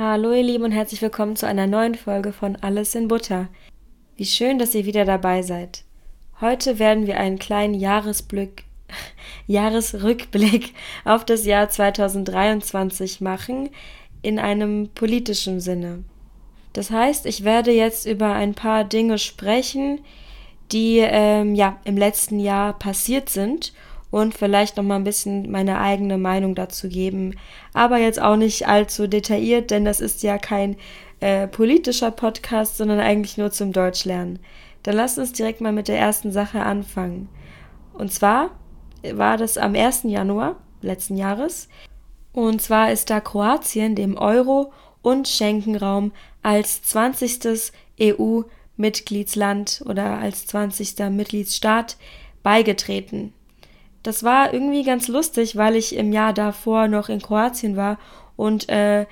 Hallo 0.00 0.32
ihr 0.32 0.44
Lieben 0.44 0.62
und 0.62 0.70
herzlich 0.70 1.02
willkommen 1.02 1.34
zu 1.34 1.44
einer 1.44 1.66
neuen 1.66 1.96
Folge 1.96 2.32
von 2.32 2.54
Alles 2.54 2.94
in 2.94 3.08
Butter. 3.08 3.48
Wie 4.14 4.26
schön, 4.26 4.60
dass 4.60 4.72
ihr 4.76 4.86
wieder 4.86 5.04
dabei 5.04 5.42
seid. 5.42 5.82
Heute 6.40 6.78
werden 6.78 7.08
wir 7.08 7.18
einen 7.18 7.40
kleinen 7.40 7.74
Jahresblick, 7.74 8.62
Jahresrückblick 9.48 10.72
auf 11.04 11.24
das 11.24 11.44
Jahr 11.44 11.68
2023 11.68 13.20
machen, 13.22 13.70
in 14.22 14.38
einem 14.38 14.88
politischen 14.94 15.58
Sinne. 15.58 16.04
Das 16.74 16.92
heißt, 16.92 17.26
ich 17.26 17.42
werde 17.42 17.72
jetzt 17.72 18.06
über 18.06 18.34
ein 18.34 18.54
paar 18.54 18.84
Dinge 18.84 19.18
sprechen, 19.18 19.98
die 20.70 20.98
ähm, 20.98 21.56
ja 21.56 21.76
im 21.82 21.96
letzten 21.96 22.38
Jahr 22.38 22.78
passiert 22.78 23.30
sind 23.30 23.72
und 24.10 24.34
vielleicht 24.34 24.76
noch 24.76 24.84
mal 24.84 24.96
ein 24.96 25.04
bisschen 25.04 25.50
meine 25.50 25.78
eigene 25.78 26.18
Meinung 26.18 26.54
dazu 26.54 26.88
geben, 26.88 27.36
aber 27.74 27.98
jetzt 27.98 28.20
auch 28.20 28.36
nicht 28.36 28.66
allzu 28.66 29.06
detailliert, 29.06 29.70
denn 29.70 29.84
das 29.84 30.00
ist 30.00 30.22
ja 30.22 30.38
kein 30.38 30.76
äh, 31.20 31.46
politischer 31.46 32.10
Podcast, 32.10 32.76
sondern 32.76 33.00
eigentlich 33.00 33.36
nur 33.36 33.50
zum 33.50 33.72
Deutschlernen. 33.72 34.38
Dann 34.82 34.96
lasst 34.96 35.18
uns 35.18 35.32
direkt 35.32 35.60
mal 35.60 35.72
mit 35.72 35.88
der 35.88 35.98
ersten 35.98 36.32
Sache 36.32 36.62
anfangen. 36.62 37.28
Und 37.92 38.12
zwar 38.12 38.50
war 39.02 39.36
das 39.36 39.58
am 39.58 39.74
1. 39.74 40.04
Januar 40.04 40.56
letzten 40.80 41.16
Jahres. 41.16 41.68
Und 42.32 42.62
zwar 42.62 42.92
ist 42.92 43.10
da 43.10 43.20
Kroatien 43.20 43.94
dem 43.96 44.16
Euro- 44.16 44.72
und 45.02 45.28
Schenkenraum 45.28 46.12
als 46.42 46.82
20. 46.82 47.72
EU-Mitgliedsland 48.00 49.82
oder 49.86 50.18
als 50.18 50.46
20. 50.46 51.10
Mitgliedsstaat 51.10 51.96
beigetreten. 52.42 53.32
Das 54.02 54.22
war 54.22 54.52
irgendwie 54.52 54.84
ganz 54.84 55.08
lustig, 55.08 55.56
weil 55.56 55.76
ich 55.76 55.96
im 55.96 56.12
Jahr 56.12 56.32
davor 56.32 56.88
noch 56.88 57.08
in 57.08 57.20
Kroatien 57.20 57.76
war 57.76 57.98
und 58.36 58.68
äh, 58.68 59.06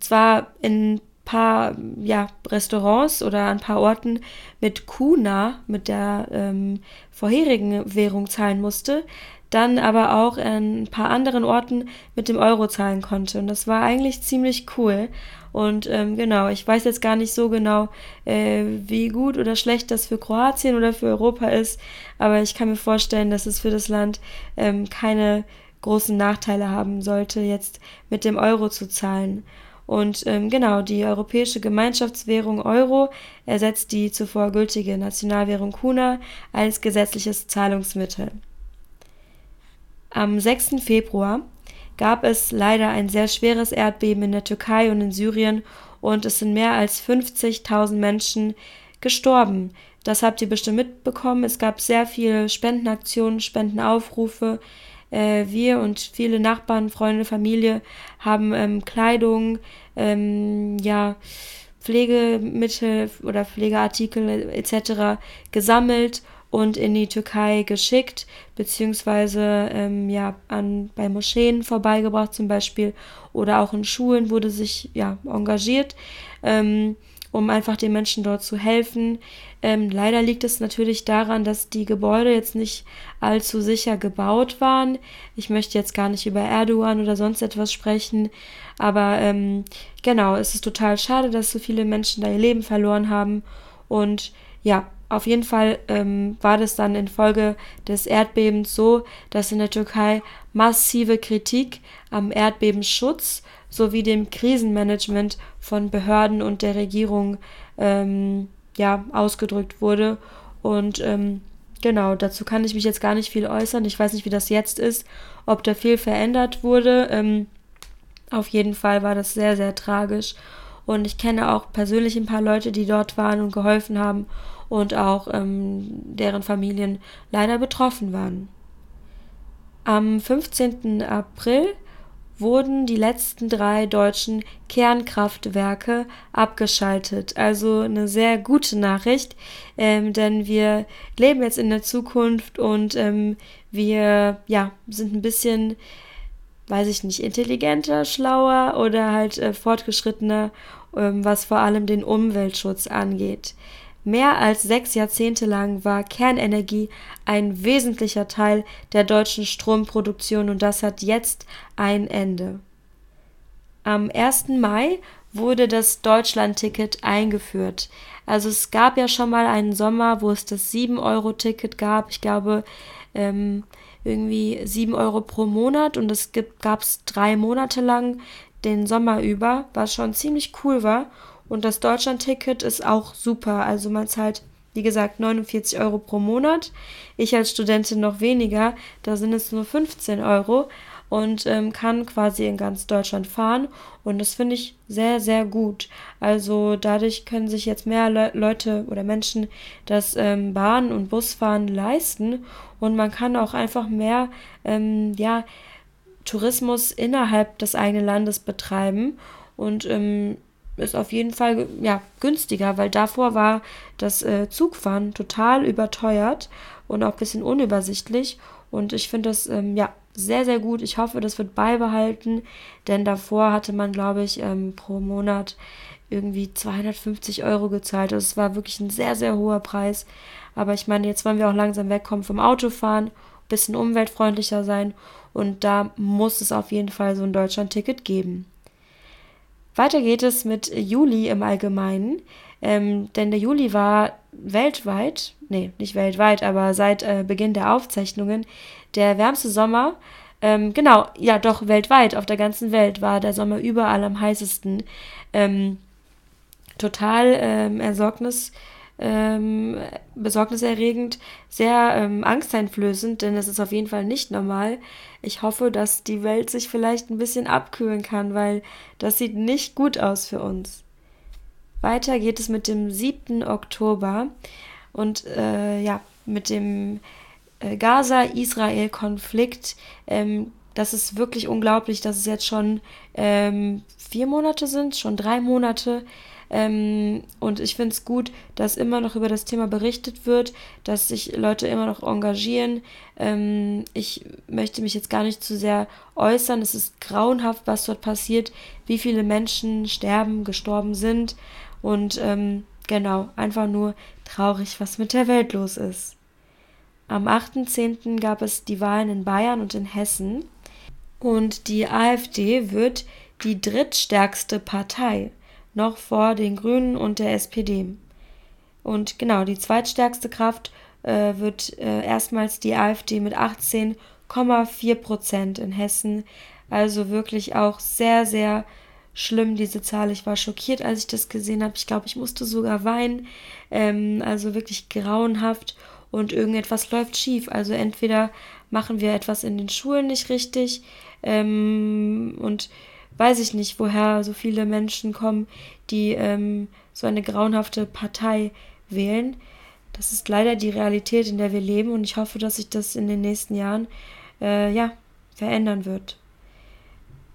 zwar 0.00 0.48
in 0.60 0.94
ein 0.94 1.00
paar 1.24 1.76
ja, 2.00 2.26
Restaurants 2.48 3.22
oder 3.22 3.46
ein 3.46 3.60
paar 3.60 3.80
Orten 3.80 4.20
mit 4.60 4.86
Kuna, 4.86 5.60
mit 5.66 5.88
der 5.88 6.28
ähm, 6.32 6.80
vorherigen 7.10 7.94
Währung 7.94 8.28
zahlen 8.28 8.60
musste, 8.60 9.04
dann 9.50 9.78
aber 9.78 10.16
auch 10.16 10.38
in 10.38 10.82
ein 10.82 10.88
paar 10.88 11.10
anderen 11.10 11.44
Orten 11.44 11.88
mit 12.16 12.28
dem 12.28 12.38
Euro 12.38 12.66
zahlen 12.66 13.02
konnte. 13.02 13.38
Und 13.38 13.46
das 13.46 13.66
war 13.66 13.82
eigentlich 13.82 14.22
ziemlich 14.22 14.66
cool. 14.76 15.08
Und 15.52 15.86
ähm, 15.90 16.16
genau, 16.16 16.48
ich 16.48 16.66
weiß 16.66 16.84
jetzt 16.84 17.02
gar 17.02 17.16
nicht 17.16 17.32
so 17.34 17.50
genau, 17.50 17.88
äh, 18.24 18.64
wie 18.86 19.08
gut 19.08 19.36
oder 19.36 19.54
schlecht 19.54 19.90
das 19.90 20.06
für 20.06 20.18
Kroatien 20.18 20.76
oder 20.76 20.92
für 20.94 21.06
Europa 21.06 21.48
ist, 21.48 21.78
aber 22.18 22.40
ich 22.40 22.54
kann 22.54 22.70
mir 22.70 22.76
vorstellen, 22.76 23.30
dass 23.30 23.46
es 23.46 23.60
für 23.60 23.70
das 23.70 23.88
Land 23.88 24.20
ähm, 24.56 24.88
keine 24.88 25.44
großen 25.82 26.16
Nachteile 26.16 26.70
haben 26.70 27.02
sollte, 27.02 27.40
jetzt 27.40 27.80
mit 28.08 28.24
dem 28.24 28.38
Euro 28.38 28.68
zu 28.70 28.88
zahlen. 28.88 29.44
Und 29.84 30.22
ähm, 30.26 30.48
genau, 30.48 30.80
die 30.80 31.04
europäische 31.04 31.60
Gemeinschaftswährung 31.60 32.62
Euro 32.62 33.10
ersetzt 33.44 33.92
die 33.92 34.10
zuvor 34.10 34.52
gültige 34.52 34.96
Nationalwährung 34.96 35.72
Kuna 35.72 36.18
als 36.52 36.80
gesetzliches 36.80 37.46
Zahlungsmittel. 37.48 38.30
Am 40.08 40.40
6. 40.40 40.76
Februar 40.82 41.40
gab 41.96 42.24
es 42.24 42.52
leider 42.52 42.88
ein 42.88 43.08
sehr 43.08 43.28
schweres 43.28 43.72
Erdbeben 43.72 44.22
in 44.22 44.32
der 44.32 44.44
Türkei 44.44 44.90
und 44.90 45.00
in 45.00 45.12
Syrien 45.12 45.62
und 46.00 46.24
es 46.24 46.40
sind 46.40 46.52
mehr 46.52 46.72
als 46.72 47.02
50.000 47.02 47.94
Menschen 47.94 48.54
gestorben. 49.00 49.72
Das 50.04 50.22
habt 50.22 50.42
ihr 50.42 50.48
bestimmt 50.48 50.76
mitbekommen. 50.76 51.44
Es 51.44 51.58
gab 51.58 51.80
sehr 51.80 52.06
viele 52.06 52.48
Spendenaktionen, 52.48 53.40
Spendenaufrufe. 53.40 54.58
Äh, 55.10 55.46
wir 55.48 55.78
und 55.78 56.00
viele 56.00 56.40
Nachbarn, 56.40 56.90
Freunde, 56.90 57.24
Familie 57.24 57.82
haben 58.18 58.52
ähm, 58.52 58.84
Kleidung, 58.84 59.58
ähm, 59.94 60.78
ja, 60.78 61.16
Pflegemittel 61.80 63.10
oder 63.22 63.44
Pflegeartikel 63.44 64.50
etc. 64.50 65.20
gesammelt 65.50 66.22
und 66.52 66.76
in 66.76 66.94
die 66.94 67.06
Türkei 67.06 67.62
geschickt, 67.62 68.26
beziehungsweise 68.56 69.70
ähm, 69.72 70.10
ja, 70.10 70.36
an, 70.48 70.90
bei 70.94 71.08
Moscheen 71.08 71.62
vorbeigebracht 71.62 72.34
zum 72.34 72.46
Beispiel 72.46 72.92
oder 73.32 73.60
auch 73.60 73.72
in 73.72 73.84
Schulen 73.84 74.28
wurde 74.28 74.50
sich 74.50 74.90
ja 74.92 75.16
engagiert, 75.24 75.96
ähm, 76.42 76.96
um 77.30 77.48
einfach 77.48 77.78
den 77.78 77.94
Menschen 77.94 78.22
dort 78.22 78.42
zu 78.42 78.58
helfen. 78.58 79.18
Ähm, 79.62 79.88
leider 79.88 80.20
liegt 80.20 80.44
es 80.44 80.60
natürlich 80.60 81.06
daran, 81.06 81.42
dass 81.42 81.70
die 81.70 81.86
Gebäude 81.86 82.34
jetzt 82.34 82.54
nicht 82.54 82.84
allzu 83.18 83.62
sicher 83.62 83.96
gebaut 83.96 84.60
waren. 84.60 84.98
Ich 85.34 85.48
möchte 85.48 85.78
jetzt 85.78 85.94
gar 85.94 86.10
nicht 86.10 86.26
über 86.26 86.40
Erdogan 86.42 87.00
oder 87.00 87.16
sonst 87.16 87.40
etwas 87.40 87.72
sprechen, 87.72 88.28
aber 88.78 89.16
ähm, 89.20 89.64
genau, 90.02 90.36
es 90.36 90.54
ist 90.54 90.64
total 90.64 90.98
schade, 90.98 91.30
dass 91.30 91.50
so 91.50 91.58
viele 91.58 91.86
Menschen 91.86 92.22
da 92.22 92.30
ihr 92.30 92.36
Leben 92.36 92.62
verloren 92.62 93.08
haben 93.08 93.42
und 93.88 94.34
ja, 94.62 94.86
auf 95.12 95.26
jeden 95.26 95.42
Fall 95.42 95.78
ähm, 95.88 96.38
war 96.40 96.56
das 96.56 96.74
dann 96.74 96.94
infolge 96.94 97.54
des 97.86 98.06
Erdbebens 98.06 98.74
so, 98.74 99.04
dass 99.28 99.52
in 99.52 99.58
der 99.58 99.68
Türkei 99.68 100.22
massive 100.54 101.18
Kritik 101.18 101.80
am 102.10 102.32
Erdbebenschutz 102.32 103.42
sowie 103.68 104.02
dem 104.02 104.30
Krisenmanagement 104.30 105.36
von 105.60 105.90
Behörden 105.90 106.40
und 106.40 106.62
der 106.62 106.74
Regierung 106.74 107.36
ähm, 107.76 108.48
ja, 108.78 109.04
ausgedrückt 109.12 109.82
wurde. 109.82 110.16
Und 110.62 111.00
ähm, 111.00 111.42
genau, 111.82 112.14
dazu 112.14 112.46
kann 112.46 112.64
ich 112.64 112.74
mich 112.74 112.84
jetzt 112.84 113.02
gar 113.02 113.14
nicht 113.14 113.30
viel 113.30 113.46
äußern. 113.46 113.84
Ich 113.84 113.98
weiß 113.98 114.14
nicht, 114.14 114.24
wie 114.24 114.30
das 114.30 114.48
jetzt 114.48 114.78
ist, 114.78 115.04
ob 115.44 115.62
da 115.62 115.74
viel 115.74 115.98
verändert 115.98 116.64
wurde. 116.64 117.08
Ähm, 117.10 117.48
auf 118.30 118.48
jeden 118.48 118.74
Fall 118.74 119.02
war 119.02 119.14
das 119.14 119.34
sehr, 119.34 119.58
sehr 119.58 119.74
tragisch. 119.74 120.36
Und 120.86 121.06
ich 121.06 121.18
kenne 121.18 121.52
auch 121.54 121.72
persönlich 121.72 122.16
ein 122.16 122.26
paar 122.26 122.42
Leute, 122.42 122.72
die 122.72 122.86
dort 122.86 123.16
waren 123.16 123.40
und 123.40 123.52
geholfen 123.52 123.98
haben 123.98 124.26
und 124.68 124.94
auch 124.94 125.28
ähm, 125.32 125.86
deren 126.04 126.42
Familien 126.42 126.98
leider 127.30 127.58
betroffen 127.58 128.12
waren. 128.12 128.48
Am 129.84 130.20
15. 130.20 131.02
April 131.02 131.66
wurden 132.38 132.86
die 132.86 132.96
letzten 132.96 133.48
drei 133.48 133.86
deutschen 133.86 134.44
Kernkraftwerke 134.68 136.06
abgeschaltet. 136.32 137.36
Also 137.36 137.80
eine 137.80 138.08
sehr 138.08 138.38
gute 138.38 138.78
Nachricht, 138.78 139.36
ähm, 139.78 140.12
denn 140.12 140.46
wir 140.46 140.86
leben 141.18 141.42
jetzt 141.42 141.58
in 141.58 141.70
der 141.70 141.82
Zukunft 141.82 142.58
und 142.58 142.94
ähm, 142.96 143.36
wir 143.70 144.38
ja, 144.46 144.72
sind 144.88 145.14
ein 145.14 145.22
bisschen, 145.22 145.76
weiß 146.68 146.88
ich 146.88 147.04
nicht, 147.04 147.22
intelligenter, 147.22 148.04
schlauer 148.04 148.76
oder 148.78 149.12
halt 149.12 149.38
äh, 149.38 149.52
fortgeschrittener, 149.52 150.50
ähm, 150.96 151.24
was 151.24 151.44
vor 151.44 151.58
allem 151.58 151.86
den 151.86 152.04
Umweltschutz 152.04 152.86
angeht. 152.86 153.54
Mehr 154.04 154.38
als 154.38 154.62
sechs 154.62 154.94
Jahrzehnte 154.94 155.46
lang 155.46 155.84
war 155.84 156.02
Kernenergie 156.02 156.88
ein 157.24 157.62
wesentlicher 157.62 158.26
Teil 158.26 158.64
der 158.92 159.04
deutschen 159.04 159.46
Stromproduktion 159.46 160.50
und 160.50 160.60
das 160.60 160.82
hat 160.82 161.02
jetzt 161.02 161.46
ein 161.76 162.08
Ende. 162.08 162.58
Am 163.84 164.10
1. 164.12 164.48
Mai 164.48 164.98
wurde 165.32 165.68
das 165.68 166.02
Deutschland-Ticket 166.02 166.98
eingeführt. 167.02 167.88
Also 168.26 168.48
es 168.48 168.70
gab 168.70 168.96
ja 168.96 169.08
schon 169.08 169.30
mal 169.30 169.46
einen 169.46 169.72
Sommer, 169.72 170.20
wo 170.20 170.30
es 170.30 170.44
das 170.44 170.72
7-Euro-Ticket 170.72 171.78
gab. 171.78 172.10
Ich 172.10 172.20
glaube, 172.20 172.64
ähm, 173.14 173.64
irgendwie 174.04 174.60
7 174.64 174.94
Euro 174.94 175.20
pro 175.20 175.46
Monat 175.46 175.96
und 175.96 176.10
es 176.10 176.30
gab 176.60 176.82
es 176.82 177.04
drei 177.04 177.36
Monate 177.36 177.80
lang 177.80 178.20
den 178.64 178.86
Sommer 178.86 179.20
über, 179.20 179.66
was 179.74 179.94
schon 179.94 180.14
ziemlich 180.14 180.52
cool 180.62 180.82
war. 180.82 181.10
Und 181.48 181.64
das 181.64 181.80
Deutschland-Ticket 181.80 182.62
ist 182.62 182.84
auch 182.84 183.14
super. 183.14 183.64
Also 183.64 183.90
man 183.90 184.06
zahlt, 184.06 184.42
wie 184.74 184.82
gesagt, 184.82 185.20
49 185.20 185.78
Euro 185.78 185.98
pro 185.98 186.18
Monat. 186.18 186.72
Ich 187.16 187.34
als 187.34 187.50
Studentin 187.50 188.00
noch 188.00 188.20
weniger. 188.20 188.74
Da 189.02 189.16
sind 189.16 189.32
es 189.32 189.52
nur 189.52 189.64
15 189.64 190.20
Euro 190.20 190.68
und 191.12 191.44
ähm, 191.44 191.74
kann 191.74 192.06
quasi 192.06 192.46
in 192.46 192.56
ganz 192.56 192.86
Deutschland 192.86 193.26
fahren. 193.26 193.68
Und 194.02 194.18
das 194.18 194.32
finde 194.32 194.54
ich 194.54 194.74
sehr, 194.88 195.20
sehr 195.20 195.44
gut. 195.44 195.90
Also 196.20 196.76
dadurch 196.76 197.26
können 197.26 197.48
sich 197.48 197.66
jetzt 197.66 197.86
mehr 197.86 198.08
Le 198.08 198.30
Leute 198.32 198.86
oder 198.88 199.04
Menschen 199.04 199.48
das 199.84 200.16
ähm, 200.16 200.54
Bahn- 200.54 200.90
und 200.90 201.10
Busfahren 201.10 201.68
leisten. 201.68 202.46
Und 202.80 202.96
man 202.96 203.10
kann 203.10 203.36
auch 203.36 203.52
einfach 203.52 203.88
mehr, 203.88 204.30
ähm, 204.64 205.12
ja, 205.18 205.44
Tourismus 206.24 206.92
innerhalb 206.92 207.58
des 207.58 207.74
eigenen 207.74 208.06
Landes 208.06 208.38
betreiben. 208.38 209.18
Und 209.58 209.84
ähm, 209.84 210.38
ist 210.76 210.96
auf 210.96 211.12
jeden 211.12 211.32
Fall 211.32 211.66
ja, 211.80 212.00
günstiger, 212.20 212.78
weil 212.78 212.90
davor 212.90 213.34
war 213.34 213.62
das 213.98 214.22
äh, 214.22 214.48
Zugfahren 214.48 215.14
total 215.14 215.64
überteuert 215.64 216.48
und 216.88 217.02
auch 217.02 217.12
ein 217.12 217.18
bisschen 217.18 217.42
unübersichtlich. 217.42 218.38
Und 218.70 218.92
ich 218.92 219.08
finde 219.08 219.28
das 219.28 219.46
ähm, 219.46 219.76
ja 219.76 219.92
sehr, 220.14 220.44
sehr 220.44 220.58
gut. 220.58 220.82
Ich 220.82 220.98
hoffe, 220.98 221.20
das 221.20 221.38
wird 221.38 221.54
beibehalten, 221.54 222.42
denn 222.86 223.04
davor 223.04 223.52
hatte 223.52 223.72
man, 223.72 223.92
glaube 223.92 224.22
ich, 224.22 224.40
ähm, 224.40 224.74
pro 224.74 225.00
Monat 225.00 225.56
irgendwie 226.10 226.52
250 226.52 227.44
Euro 227.44 227.68
gezahlt. 227.68 228.12
Also 228.12 228.24
es 228.24 228.36
war 228.36 228.54
wirklich 228.54 228.80
ein 228.80 228.90
sehr, 228.90 229.16
sehr 229.16 229.36
hoher 229.36 229.60
Preis. 229.60 230.06
Aber 230.54 230.74
ich 230.74 230.86
meine, 230.86 231.06
jetzt 231.06 231.24
wollen 231.24 231.38
wir 231.38 231.48
auch 231.48 231.54
langsam 231.54 231.88
wegkommen 231.88 232.24
vom 232.24 232.38
Autofahren, 232.38 233.06
ein 233.06 233.12
bisschen 233.48 233.74
umweltfreundlicher 233.74 234.64
sein. 234.64 234.94
Und 235.32 235.64
da 235.64 235.90
muss 235.96 236.42
es 236.42 236.52
auf 236.52 236.72
jeden 236.72 236.90
Fall 236.90 237.16
so 237.16 237.22
ein 237.22 237.32
Deutschland-Ticket 237.32 238.04
geben. 238.04 238.46
Weiter 239.74 240.00
geht 240.00 240.22
es 240.22 240.44
mit 240.44 240.72
Juli 240.74 241.28
im 241.28 241.42
Allgemeinen, 241.42 242.20
ähm, 242.60 243.12
denn 243.14 243.30
der 243.30 243.40
Juli 243.40 243.72
war 243.72 244.12
weltweit, 244.32 245.34
nee, 245.48 245.72
nicht 245.78 245.94
weltweit, 245.94 246.42
aber 246.42 246.74
seit 246.74 247.02
äh, 247.02 247.24
Beginn 247.26 247.54
der 247.54 247.74
Aufzeichnungen 247.74 248.46
der 248.94 249.18
wärmste 249.18 249.48
Sommer. 249.48 249.94
Ähm, 250.40 250.74
genau, 250.74 251.06
ja, 251.18 251.38
doch 251.38 251.68
weltweit, 251.68 252.16
auf 252.16 252.26
der 252.26 252.36
ganzen 252.36 252.72
Welt 252.72 253.00
war 253.00 253.20
der 253.20 253.32
Sommer 253.32 253.58
überall 253.58 254.02
am 254.04 254.20
heißesten. 254.20 254.82
Ähm, 255.32 255.78
total 256.78 257.36
ähm, 257.38 257.80
Ersorgnis, 257.80 258.52
ähm, 259.02 259.78
besorgniserregend, 260.14 261.18
sehr 261.48 261.94
ähm, 261.96 262.22
angsteinflößend, 262.22 263.20
denn 263.20 263.36
es 263.36 263.48
ist 263.48 263.58
auf 263.58 263.72
jeden 263.72 263.88
Fall 263.88 264.04
nicht 264.04 264.30
normal. 264.30 264.78
Ich 265.22 265.42
hoffe, 265.42 265.72
dass 265.72 266.04
die 266.04 266.22
Welt 266.22 266.50
sich 266.50 266.68
vielleicht 266.68 267.10
ein 267.10 267.18
bisschen 267.18 267.48
abkühlen 267.48 268.02
kann, 268.02 268.32
weil 268.32 268.62
das 268.98 269.18
sieht 269.18 269.34
nicht 269.34 269.74
gut 269.74 269.98
aus 269.98 270.26
für 270.26 270.40
uns. 270.40 270.84
Weiter 271.80 272.20
geht 272.20 272.38
es 272.38 272.48
mit 272.48 272.68
dem 272.68 272.92
7. 272.92 273.42
Oktober 273.42 274.28
und 274.92 275.26
äh, 275.26 275.80
ja, 275.80 276.00
mit 276.24 276.48
dem 276.48 277.00
äh, 277.58 277.76
Gaza-Israel-Konflikt. 277.76 279.74
Ähm, 280.06 280.52
das 280.74 280.94
ist 280.94 281.16
wirklich 281.16 281.48
unglaublich, 281.48 282.00
dass 282.00 282.16
es 282.16 282.26
jetzt 282.26 282.46
schon 282.46 282.80
ähm, 283.14 283.82
vier 284.12 284.26
Monate 284.26 284.66
sind, 284.66 284.94
schon 284.94 285.16
drei 285.16 285.40
Monate. 285.40 286.04
Ähm, 286.50 287.22
und 287.40 287.60
ich 287.60 287.76
finde 287.76 287.94
es 287.94 288.04
gut, 288.04 288.30
dass 288.56 288.76
immer 288.76 289.00
noch 289.00 289.16
über 289.16 289.28
das 289.28 289.46
Thema 289.46 289.66
berichtet 289.66 290.26
wird, 290.26 290.52
dass 290.84 291.08
sich 291.08 291.34
Leute 291.34 291.66
immer 291.66 291.86
noch 291.86 292.02
engagieren. 292.02 292.82
Ähm, 293.16 293.86
ich 293.94 294.26
möchte 294.48 294.82
mich 294.82 294.92
jetzt 294.92 295.08
gar 295.08 295.22
nicht 295.22 295.42
zu 295.42 295.56
sehr 295.56 295.88
äußern. 296.14 296.60
Es 296.60 296.74
ist 296.74 297.00
grauenhaft, 297.00 297.62
was 297.64 297.86
dort 297.86 298.02
passiert, 298.02 298.52
wie 298.86 298.98
viele 298.98 299.22
Menschen 299.22 299.88
sterben, 299.88 300.44
gestorben 300.44 300.94
sind. 300.94 301.36
Und 301.80 302.20
ähm, 302.22 302.64
genau, 302.86 303.30
einfach 303.34 303.66
nur 303.66 303.94
traurig, 304.26 304.78
was 304.78 304.98
mit 304.98 305.14
der 305.14 305.28
Welt 305.28 305.54
los 305.54 305.78
ist. 305.78 306.16
Am 307.08 307.28
8.10. 307.28 308.20
gab 308.20 308.42
es 308.42 308.64
die 308.64 308.78
Wahlen 308.78 309.08
in 309.08 309.24
Bayern 309.24 309.62
und 309.62 309.74
in 309.74 309.86
Hessen. 309.86 310.44
Und 311.18 311.68
die 311.68 311.88
AfD 311.88 312.72
wird 312.72 313.06
die 313.44 313.60
drittstärkste 313.60 314.58
Partei 314.58 315.30
noch 315.74 315.96
vor 315.96 316.34
den 316.34 316.56
Grünen 316.56 316.96
und 316.96 317.18
der 317.18 317.32
SPD. 317.34 317.86
Und 318.82 319.18
genau, 319.18 319.44
die 319.44 319.58
zweitstärkste 319.58 320.28
Kraft 320.28 320.72
äh, 321.02 321.34
wird 321.36 321.78
äh, 321.78 322.04
erstmals 322.04 322.60
die 322.60 322.74
AfD 322.74 323.20
mit 323.20 323.36
18,4 323.36 324.94
Prozent 324.96 325.58
in 325.58 325.72
Hessen. 325.72 326.24
Also 326.70 327.10
wirklich 327.10 327.54
auch 327.54 327.80
sehr, 327.80 328.26
sehr 328.26 328.64
schlimm, 329.14 329.56
diese 329.56 329.82
Zahl. 329.82 330.10
Ich 330.10 330.26
war 330.26 330.36
schockiert, 330.36 330.82
als 330.82 331.00
ich 331.00 331.06
das 331.06 331.28
gesehen 331.28 331.62
habe. 331.62 331.74
Ich 331.76 331.86
glaube, 331.86 332.06
ich 332.06 332.16
musste 332.16 332.44
sogar 332.44 332.84
weinen. 332.84 333.26
Ähm, 333.70 334.22
also 334.24 334.54
wirklich 334.54 334.88
grauenhaft 334.88 335.76
und 336.10 336.32
irgendetwas 336.32 336.90
läuft 336.90 337.16
schief. 337.16 337.48
Also 337.50 337.72
entweder 337.72 338.30
machen 338.70 339.00
wir 339.00 339.14
etwas 339.14 339.44
in 339.44 339.58
den 339.58 339.68
Schulen 339.68 340.06
nicht 340.06 340.28
richtig 340.28 340.82
ähm, 341.22 342.36
und 342.38 342.70
weiß 343.18 343.38
ich 343.38 343.54
nicht, 343.54 343.78
woher 343.78 344.24
so 344.24 344.32
viele 344.32 344.66
Menschen 344.66 345.12
kommen, 345.12 345.46
die 345.90 346.12
ähm, 346.12 346.68
so 346.92 347.06
eine 347.06 347.22
grauenhafte 347.22 347.86
Partei 347.86 348.50
wählen. 348.88 349.36
Das 349.92 350.12
ist 350.12 350.28
leider 350.28 350.56
die 350.56 350.70
Realität, 350.70 351.28
in 351.28 351.38
der 351.38 351.52
wir 351.52 351.60
leben 351.60 351.92
und 351.92 352.04
ich 352.04 352.16
hoffe, 352.16 352.38
dass 352.38 352.56
sich 352.56 352.68
das 352.68 352.96
in 352.96 353.08
den 353.08 353.20
nächsten 353.20 353.54
Jahren 353.54 353.86
äh, 354.40 354.72
ja, 354.72 354.92
verändern 355.34 355.84
wird. 355.84 356.18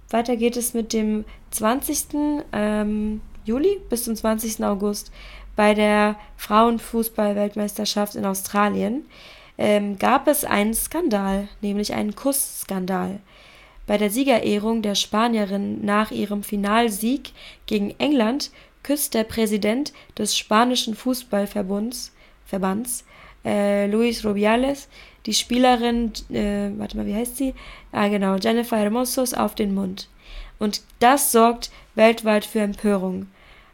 Weiter 0.09 0.35
geht 0.37 0.57
es 0.57 0.73
mit 0.73 0.93
dem 0.93 1.25
20. 1.51 2.07
Ähm, 2.53 3.21
Juli 3.45 3.79
bis 3.89 4.05
zum 4.05 4.15
20. 4.15 4.63
August 4.63 5.11
bei 5.55 5.73
der 5.73 6.15
Frauenfußball-Weltmeisterschaft 6.37 8.15
in 8.15 8.25
Australien 8.25 9.05
ähm, 9.57 9.97
gab 9.97 10.27
es 10.27 10.45
einen 10.45 10.73
Skandal, 10.73 11.47
nämlich 11.61 11.93
einen 11.93 12.15
Kussskandal. 12.15 13.19
Bei 13.87 13.97
der 13.97 14.09
Siegerehrung 14.09 14.81
der 14.81 14.95
Spanierin 14.95 15.83
nach 15.83 16.11
ihrem 16.11 16.43
Finalsieg 16.43 17.31
gegen 17.65 17.95
England 17.97 18.51
küsst 18.83 19.13
der 19.13 19.23
Präsident 19.23 19.93
des 20.17 20.37
spanischen 20.37 20.93
Fußballverbunds 20.93 22.11
Verbands, 22.45 23.05
äh, 23.43 23.87
Luis 23.87 24.23
Rubiales, 24.25 24.87
die 25.25 25.33
Spielerin, 25.33 26.13
äh, 26.29 26.69
warte 26.77 26.95
mal, 26.97 27.05
wie 27.05 27.15
heißt 27.15 27.37
sie? 27.37 27.53
Ah, 27.91 28.07
genau, 28.07 28.35
Jennifer 28.35 28.77
Hermosos 28.77 29.33
auf 29.33 29.55
den 29.55 29.73
Mund. 29.73 30.07
Und 30.59 30.81
das 30.99 31.31
sorgt 31.31 31.69
weltweit 31.95 32.45
für 32.45 32.61
Empörung. 32.61 33.27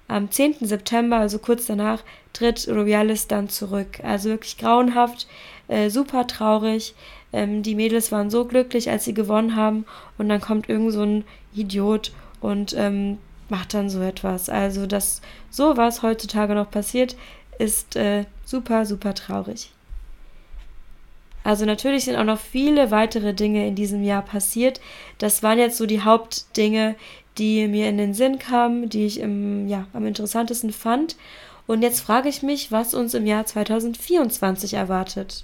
Am 0.08 0.30
10. 0.30 0.66
September, 0.66 1.18
also 1.18 1.40
kurz 1.40 1.68
danach, 1.68 2.04
tritt 2.34 2.68
Rubiales 2.68 3.28
dann 3.28 3.50
zurück. 3.50 4.00
Also 4.04 4.30
wirklich 4.30 4.58
grauenhaft, 4.58 5.28
äh, 5.68 5.90
super 5.90 6.28
traurig. 6.28 6.94
Ähm, 7.34 7.64
die 7.64 7.76
Mädels 7.76 8.12
waren 8.12 8.30
so 8.30 8.46
glücklich, 8.46 8.90
als 8.90 9.06
sie 9.06 9.14
gewonnen 9.14 9.56
haben. 9.56 9.86
Und 10.18 10.30
dann 10.30 10.40
kommt 10.40 10.70
irgend 10.70 10.94
so 10.94 11.04
ein 11.04 11.26
Idiot 11.54 12.14
und 12.40 12.74
ähm, 12.78 13.18
macht 13.50 13.74
dann 13.74 13.90
so 13.90 14.02
etwas. 14.02 14.50
Also, 14.50 14.86
dass 14.86 15.22
sowas 15.50 16.04
heutzutage 16.04 16.56
noch 16.56 16.72
passiert, 16.72 17.16
ist 17.60 17.96
äh, 17.96 18.26
super, 18.46 18.86
super 18.86 19.14
traurig. 19.14 19.72
Also 21.44 21.66
natürlich 21.66 22.06
sind 22.06 22.16
auch 22.16 22.24
noch 22.24 22.40
viele 22.40 22.90
weitere 22.90 23.34
Dinge 23.34 23.68
in 23.68 23.76
diesem 23.76 24.04
Jahr 24.04 24.22
passiert. 24.22 24.80
Das 25.18 25.44
waren 25.44 25.60
jetzt 25.60 25.78
so 25.78 25.86
die 25.86 26.02
Hauptdinge, 26.02 26.96
die 27.38 27.68
mir 27.68 27.90
in 27.90 27.98
den 27.98 28.14
Sinn 28.14 28.40
kamen, 28.40 28.90
die 28.90 29.06
ich 29.06 29.20
im, 29.20 29.68
ja, 29.68 29.86
am 29.94 30.06
interessantesten 30.06 30.72
fand. 30.72 31.18
Und 31.68 31.82
jetzt 31.82 32.00
frage 32.00 32.30
ich 32.30 32.44
mich, 32.44 32.72
was 32.72 32.94
uns 32.94 33.14
im 33.14 33.26
Jahr 33.26 33.46
2024 33.46 34.76
erwartet. 34.76 35.44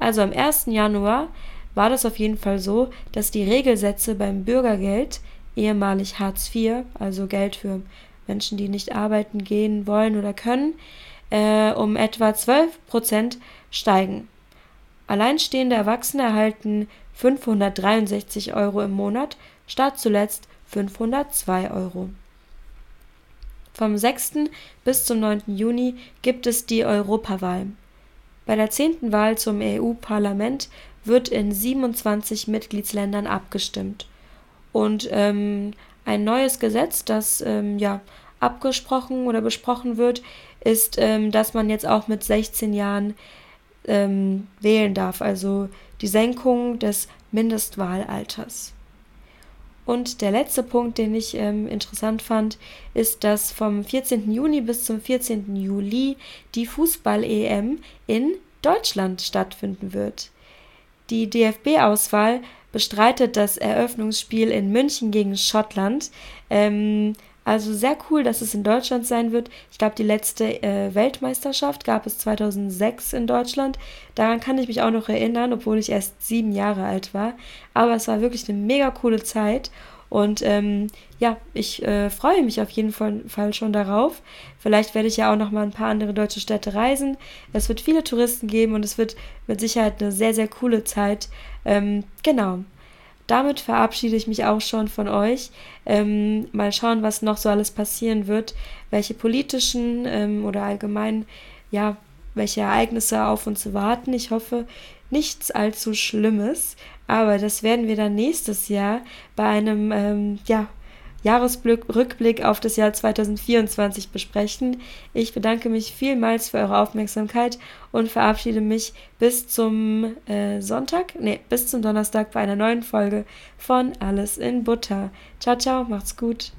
Also 0.00 0.22
am 0.22 0.32
1. 0.32 0.66
Januar 0.66 1.28
war 1.74 1.88
das 1.88 2.04
auf 2.04 2.18
jeden 2.18 2.38
Fall 2.38 2.58
so, 2.58 2.90
dass 3.12 3.30
die 3.30 3.44
Regelsätze 3.44 4.16
beim 4.16 4.44
Bürgergeld, 4.44 5.20
ehemalig 5.54 6.18
Hartz 6.18 6.52
IV, 6.52 6.84
also 6.94 7.26
Geld 7.26 7.54
für 7.54 7.82
Menschen, 8.26 8.58
die 8.58 8.68
nicht 8.68 8.94
arbeiten 8.94 9.44
gehen 9.44 9.86
wollen 9.86 10.18
oder 10.18 10.32
können, 10.32 10.74
äh, 11.30 11.72
um 11.72 11.96
etwa 11.96 12.34
12 12.34 12.78
Prozent 12.86 13.38
steigen. 13.70 14.28
Alleinstehende 15.06 15.76
Erwachsene 15.76 16.24
erhalten 16.24 16.88
563 17.14 18.54
Euro 18.54 18.80
im 18.80 18.92
Monat, 18.92 19.36
statt 19.66 19.98
zuletzt 19.98 20.48
502 20.66 21.70
Euro. 21.70 22.10
Vom 23.74 23.96
6. 23.96 24.50
bis 24.84 25.04
zum 25.04 25.20
9. 25.20 25.42
Juni 25.46 25.96
gibt 26.22 26.46
es 26.46 26.66
die 26.66 26.84
Europawahl. 26.84 27.66
Bei 28.50 28.56
der 28.56 28.68
zehnten 28.68 29.12
Wahl 29.12 29.38
zum 29.38 29.60
EU-Parlament 29.62 30.70
wird 31.04 31.28
in 31.28 31.52
27 31.52 32.48
Mitgliedsländern 32.48 33.28
abgestimmt. 33.28 34.08
Und 34.72 35.08
ähm, 35.12 35.70
ein 36.04 36.24
neues 36.24 36.58
Gesetz, 36.58 37.04
das 37.04 37.44
ähm, 37.46 37.78
ja 37.78 38.00
abgesprochen 38.40 39.28
oder 39.28 39.40
besprochen 39.40 39.98
wird, 39.98 40.24
ist, 40.64 40.96
ähm, 40.98 41.30
dass 41.30 41.54
man 41.54 41.70
jetzt 41.70 41.86
auch 41.86 42.08
mit 42.08 42.24
16 42.24 42.74
Jahren 42.74 43.14
ähm, 43.84 44.48
wählen 44.60 44.94
darf, 44.94 45.22
also 45.22 45.68
die 46.00 46.08
Senkung 46.08 46.80
des 46.80 47.06
Mindestwahlalters. 47.30 48.72
Und 49.90 50.20
der 50.20 50.30
letzte 50.30 50.62
Punkt, 50.62 50.98
den 50.98 51.16
ich 51.16 51.34
ähm, 51.34 51.66
interessant 51.66 52.22
fand, 52.22 52.58
ist, 52.94 53.24
dass 53.24 53.50
vom 53.50 53.82
14. 53.82 54.30
Juni 54.30 54.60
bis 54.60 54.84
zum 54.84 55.00
14. 55.00 55.56
Juli 55.56 56.16
die 56.54 56.66
Fußball-EM 56.66 57.80
in 58.06 58.34
Deutschland 58.62 59.20
stattfinden 59.20 59.92
wird. 59.92 60.30
Die 61.10 61.28
DFB-Auswahl 61.28 62.40
bestreitet 62.70 63.36
das 63.36 63.56
Eröffnungsspiel 63.56 64.52
in 64.52 64.70
München 64.70 65.10
gegen 65.10 65.36
Schottland. 65.36 66.12
Ähm, 66.50 67.14
also 67.50 67.74
sehr 67.74 67.98
cool, 68.08 68.22
dass 68.22 68.42
es 68.42 68.54
in 68.54 68.62
Deutschland 68.62 69.04
sein 69.04 69.32
wird. 69.32 69.50
Ich 69.72 69.78
glaube, 69.78 69.96
die 69.96 70.04
letzte 70.04 70.62
äh, 70.62 70.94
Weltmeisterschaft 70.94 71.84
gab 71.84 72.06
es 72.06 72.16
2006 72.18 73.12
in 73.12 73.26
Deutschland. 73.26 73.76
Daran 74.14 74.38
kann 74.38 74.56
ich 74.56 74.68
mich 74.68 74.82
auch 74.82 74.92
noch 74.92 75.08
erinnern, 75.08 75.52
obwohl 75.52 75.76
ich 75.76 75.90
erst 75.90 76.24
sieben 76.24 76.52
Jahre 76.52 76.84
alt 76.84 77.12
war. 77.12 77.32
Aber 77.74 77.96
es 77.96 78.06
war 78.06 78.20
wirklich 78.20 78.48
eine 78.48 78.56
mega 78.56 78.92
coole 78.92 79.20
Zeit. 79.24 79.72
Und 80.08 80.42
ähm, 80.42 80.92
ja, 81.18 81.38
ich 81.52 81.82
äh, 81.82 82.08
freue 82.10 82.44
mich 82.44 82.60
auf 82.60 82.70
jeden 82.70 82.92
Fall 82.92 83.52
schon 83.52 83.72
darauf. 83.72 84.22
Vielleicht 84.60 84.94
werde 84.94 85.08
ich 85.08 85.16
ja 85.16 85.32
auch 85.32 85.36
noch 85.36 85.50
mal 85.50 85.64
ein 85.64 85.72
paar 85.72 85.90
andere 85.90 86.14
deutsche 86.14 86.38
Städte 86.38 86.74
reisen. 86.74 87.16
Es 87.52 87.68
wird 87.68 87.80
viele 87.80 88.04
Touristen 88.04 88.46
geben 88.46 88.74
und 88.76 88.84
es 88.84 88.96
wird 88.96 89.16
mit 89.48 89.58
Sicherheit 89.58 90.00
eine 90.00 90.12
sehr, 90.12 90.34
sehr 90.34 90.46
coole 90.46 90.84
Zeit. 90.84 91.28
Ähm, 91.64 92.04
genau 92.22 92.60
damit 93.30 93.60
verabschiede 93.60 94.16
ich 94.16 94.26
mich 94.26 94.44
auch 94.44 94.60
schon 94.60 94.88
von 94.88 95.08
euch. 95.08 95.50
Ähm, 95.86 96.48
mal 96.52 96.72
schauen, 96.72 97.02
was 97.02 97.22
noch 97.22 97.36
so 97.36 97.48
alles 97.48 97.70
passieren 97.70 98.26
wird, 98.26 98.54
welche 98.90 99.14
politischen 99.14 100.04
ähm, 100.06 100.44
oder 100.44 100.62
allgemein, 100.62 101.26
ja, 101.70 101.96
welche 102.34 102.62
Ereignisse 102.62 103.24
auf 103.24 103.46
uns 103.46 103.72
warten. 103.72 104.12
Ich 104.12 104.30
hoffe, 104.30 104.66
nichts 105.10 105.50
allzu 105.50 105.94
Schlimmes, 105.94 106.76
aber 107.06 107.38
das 107.38 107.62
werden 107.62 107.88
wir 107.88 107.96
dann 107.96 108.14
nächstes 108.14 108.68
Jahr 108.68 109.00
bei 109.36 109.46
einem, 109.48 109.92
ähm, 109.92 110.38
ja, 110.46 110.68
Jahresrückblick 111.22 112.44
auf 112.44 112.60
das 112.60 112.76
Jahr 112.76 112.92
2024 112.92 114.10
besprechen. 114.10 114.80
Ich 115.12 115.34
bedanke 115.34 115.68
mich 115.68 115.94
vielmals 115.94 116.50
für 116.50 116.58
eure 116.58 116.78
Aufmerksamkeit 116.78 117.58
und 117.92 118.08
verabschiede 118.10 118.60
mich 118.60 118.92
bis 119.18 119.48
zum 119.48 120.16
äh, 120.26 120.60
Sonntag, 120.60 121.14
nee, 121.18 121.40
bis 121.48 121.66
zum 121.66 121.82
Donnerstag 121.82 122.32
bei 122.32 122.40
einer 122.40 122.56
neuen 122.56 122.82
Folge 122.82 123.24
von 123.58 123.92
Alles 124.00 124.38
in 124.38 124.64
Butter. 124.64 125.10
Ciao, 125.38 125.56
ciao, 125.56 125.84
macht's 125.84 126.16
gut. 126.16 126.52